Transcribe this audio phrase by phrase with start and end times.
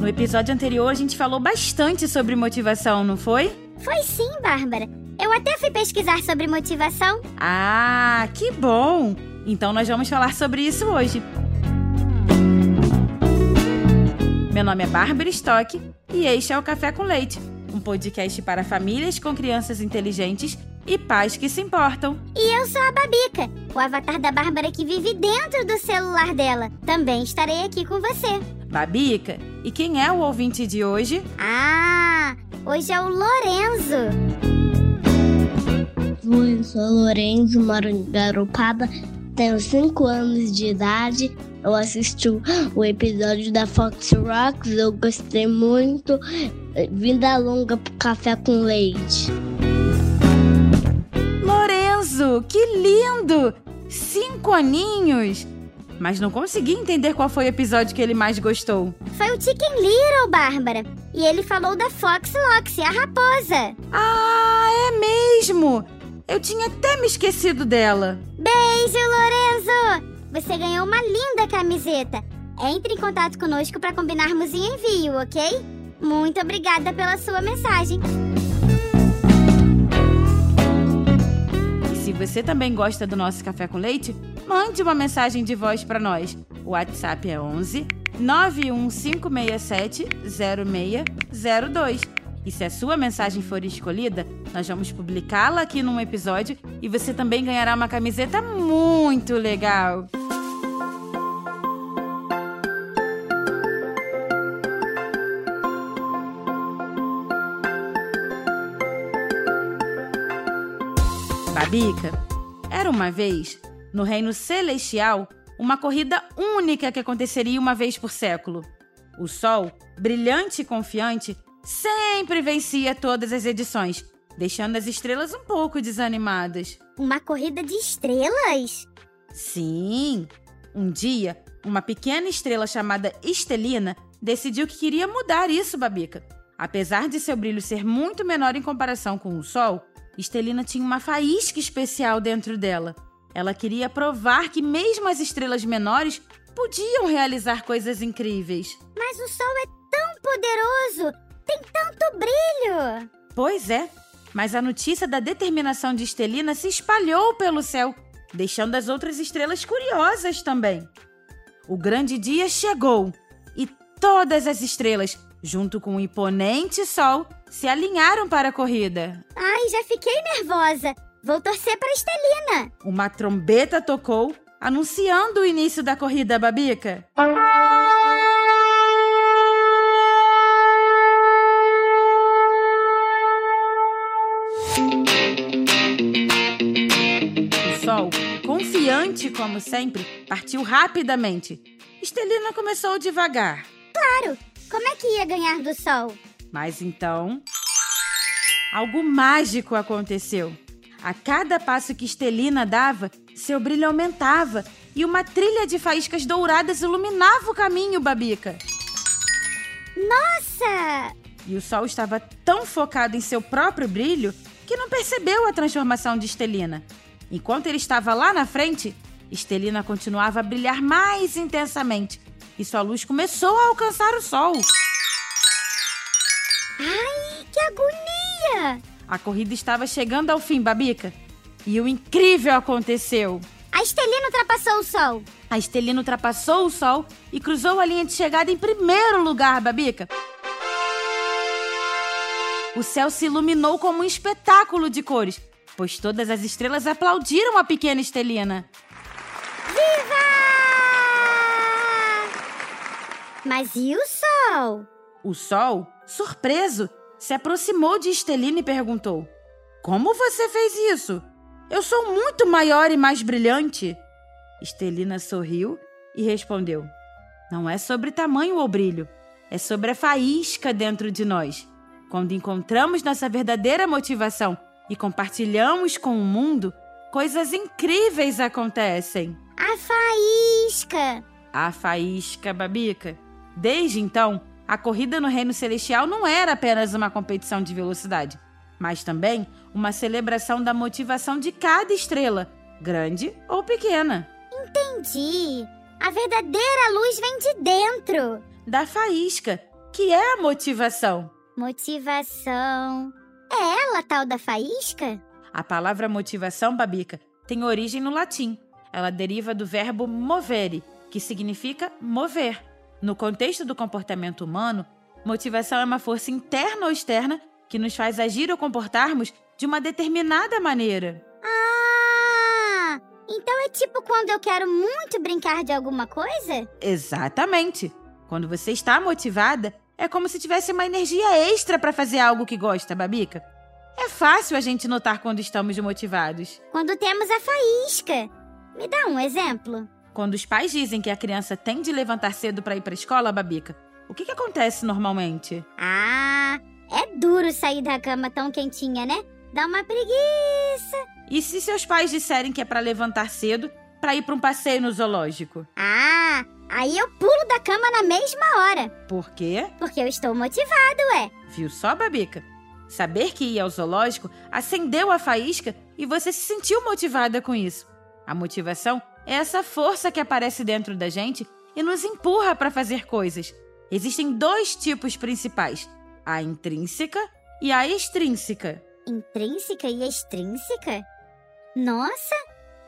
[0.00, 3.54] no episódio anterior a gente falou bastante sobre motivação, não foi?
[3.78, 4.88] Foi sim, Bárbara.
[5.20, 7.20] Eu até fui pesquisar sobre motivação.
[7.38, 9.14] Ah, que bom!
[9.46, 11.22] Então nós vamos falar sobre isso hoje.
[14.52, 15.80] Meu nome é Bárbara Stock
[16.12, 17.38] e este é o Café com Leite,
[17.72, 22.18] um podcast para famílias com crianças inteligentes e pais que se importam.
[22.36, 26.70] E eu sou a Babica, o avatar da Bárbara que vive dentro do celular dela.
[26.86, 28.40] Também estarei aqui com você.
[28.70, 31.22] Babica, e quem é o ouvinte de hoje?
[31.38, 33.94] Ah, hoje é o Lorenzo.
[36.26, 38.88] Oi, sou Lorenzo, moro em Garopaba,
[39.34, 41.36] tenho 5 anos de idade.
[41.62, 42.40] Eu assisti o-
[42.74, 46.18] o episódio da Fox Rocks, eu gostei muito.
[46.92, 49.30] Vinda longa pro café com leite.
[51.44, 53.52] Lorenzo, que lindo!
[53.88, 55.46] Cinco aninhos!
[56.00, 58.94] Mas não consegui entender qual foi o episódio que ele mais gostou.
[59.18, 60.82] Foi o Chicken Little, Bárbara.
[61.14, 63.76] E ele falou da Fox Loxy, a raposa.
[63.92, 65.84] Ah, é mesmo!
[66.26, 68.18] Eu tinha até me esquecido dela.
[68.38, 70.06] Beijo, Lorenzo!
[70.32, 72.24] Você ganhou uma linda camiseta.
[72.62, 75.42] Entre em contato conosco para combinarmos em envio, ok?
[76.00, 78.00] Muito obrigada pela sua mensagem.
[82.10, 86.00] Se você também gosta do nosso café com leite, mande uma mensagem de voz para
[86.00, 86.36] nós.
[86.64, 87.86] O WhatsApp é 11
[88.18, 92.00] 91567 0602.
[92.44, 97.14] E se a sua mensagem for escolhida, nós vamos publicá-la aqui num episódio e você
[97.14, 100.08] também ganhará uma camiseta muito legal.
[111.60, 112.10] Babica,
[112.70, 113.60] era uma vez,
[113.92, 115.28] no reino celestial,
[115.58, 118.64] uma corrida única que aconteceria uma vez por século.
[119.18, 124.02] O Sol, brilhante e confiante, sempre vencia todas as edições,
[124.38, 126.78] deixando as estrelas um pouco desanimadas.
[126.98, 128.88] Uma corrida de estrelas?
[129.30, 130.26] Sim!
[130.74, 136.24] Um dia, uma pequena estrela chamada Estelina decidiu que queria mudar isso, Babica.
[136.56, 139.84] Apesar de seu brilho ser muito menor em comparação com o Sol,
[140.20, 142.94] Estelina tinha uma faísca especial dentro dela.
[143.34, 146.20] Ela queria provar que mesmo as estrelas menores
[146.54, 148.76] podiam realizar coisas incríveis.
[148.96, 151.18] Mas o sol é tão poderoso!
[151.46, 153.10] Tem tanto brilho!
[153.34, 153.88] Pois é,
[154.34, 157.94] mas a notícia da determinação de Estelina se espalhou pelo céu,
[158.34, 160.88] deixando as outras estrelas curiosas também.
[161.68, 163.12] O grande dia chegou
[163.56, 163.66] e
[164.00, 169.24] todas as estrelas, junto com o imponente sol, se alinharam para a corrida.
[169.36, 170.94] Ai, já fiquei nervosa.
[171.22, 172.72] Vou torcer para Estelina.
[172.84, 177.04] Uma trombeta tocou, anunciando o início da corrida, Babica.
[187.72, 188.10] O sol,
[188.46, 191.60] confiante como sempre, partiu rapidamente.
[192.02, 194.38] Estelina começou devagar, Claro,
[194.70, 196.14] como é que ia ganhar do sol?
[196.52, 197.42] Mas então.
[198.72, 200.56] Algo mágico aconteceu.
[201.02, 206.82] A cada passo que Estelina dava, seu brilho aumentava e uma trilha de faíscas douradas
[206.82, 208.58] iluminava o caminho, Babica.
[209.96, 211.14] Nossa!
[211.46, 214.34] E o sol estava tão focado em seu próprio brilho
[214.66, 216.84] que não percebeu a transformação de Estelina.
[217.30, 218.94] Enquanto ele estava lá na frente,
[219.30, 222.20] Estelina continuava a brilhar mais intensamente
[222.58, 224.52] e sua luz começou a alcançar o sol.
[226.80, 228.82] Ai, que agonia!
[229.06, 231.12] A corrida estava chegando ao fim, Babica.
[231.66, 233.40] E o incrível aconteceu.
[233.70, 235.22] A Estelina ultrapassou o sol.
[235.48, 240.08] A Estelina ultrapassou o sol e cruzou a linha de chegada em primeiro lugar, Babica.
[242.76, 245.40] O céu se iluminou como um espetáculo de cores,
[245.76, 248.68] pois todas as estrelas aplaudiram a pequena Estelina.
[249.66, 250.20] Viva!
[253.44, 254.86] Mas e o sol?
[255.22, 259.28] O sol, surpreso, se aproximou de Estelina e perguntou:
[259.82, 261.22] Como você fez isso?
[261.70, 263.96] Eu sou muito maior e mais brilhante.
[264.60, 265.78] Estelina sorriu
[266.16, 266.84] e respondeu:
[267.50, 269.08] Não é sobre tamanho ou brilho,
[269.50, 271.68] é sobre a faísca dentro de nós.
[272.10, 274.58] Quando encontramos nossa verdadeira motivação
[274.88, 276.74] e compartilhamos com o mundo,
[277.12, 279.36] coisas incríveis acontecem.
[279.56, 281.24] A faísca!
[281.52, 283.16] A faísca, Babica.
[283.56, 284.40] Desde então,
[284.70, 288.38] a corrida no Reino Celestial não era apenas uma competição de velocidade,
[288.78, 289.44] mas também
[289.74, 292.48] uma celebração da motivação de cada estrela,
[292.80, 294.30] grande ou pequena.
[294.52, 295.66] Entendi.
[295.98, 298.44] A verdadeira luz vem de dentro.
[298.64, 299.60] Da faísca,
[299.92, 301.28] que é a motivação.
[301.56, 303.12] Motivação.
[303.52, 305.20] É ela tal da faísca?
[305.52, 308.56] A palavra motivação, Babica, tem origem no latim.
[308.92, 310.80] Ela deriva do verbo movere,
[311.10, 312.69] que significa mover.
[313.02, 314.84] No contexto do comportamento humano,
[315.24, 319.80] motivação é uma força interna ou externa que nos faz agir ou comportarmos de uma
[319.80, 321.24] determinada maneira.
[321.42, 323.00] Ah!
[323.28, 326.68] Então é tipo quando eu quero muito brincar de alguma coisa?
[326.80, 327.92] Exatamente.
[328.28, 332.56] Quando você está motivada, é como se tivesse uma energia extra para fazer algo que
[332.56, 333.42] gosta, Babica.
[333.96, 336.60] É fácil a gente notar quando estamos motivados.
[336.70, 338.30] Quando temos a faísca.
[338.76, 339.88] Me dá um exemplo.
[340.12, 342.94] Quando os pais dizem que a criança tem de levantar cedo para ir para a
[342.94, 343.76] escola, Babica,
[344.08, 345.64] o que, que acontece normalmente?
[345.78, 346.58] Ah,
[346.90, 349.22] é duro sair da cama tão quentinha, né?
[349.54, 350.96] Dá uma preguiça.
[351.30, 353.70] E se seus pais disserem que é para levantar cedo
[354.00, 355.66] para ir para um passeio no zoológico?
[355.76, 358.88] Ah, aí eu pulo da cama na mesma hora.
[359.08, 359.68] Por quê?
[359.78, 361.30] Porque eu estou motivado, ué.
[361.50, 362.42] Viu só, Babica?
[362.88, 367.86] Saber que ia ao zoológico acendeu a faísca e você se sentiu motivada com isso.
[368.26, 369.00] A motivação
[369.30, 371.46] é essa força que aparece dentro da gente
[371.76, 373.54] e nos empurra para fazer coisas.
[373.88, 375.88] Existem dois tipos principais:
[376.26, 377.20] a intrínseca
[377.62, 378.82] e a extrínseca.
[379.06, 381.06] Intrínseca e extrínseca?
[381.76, 382.34] Nossa,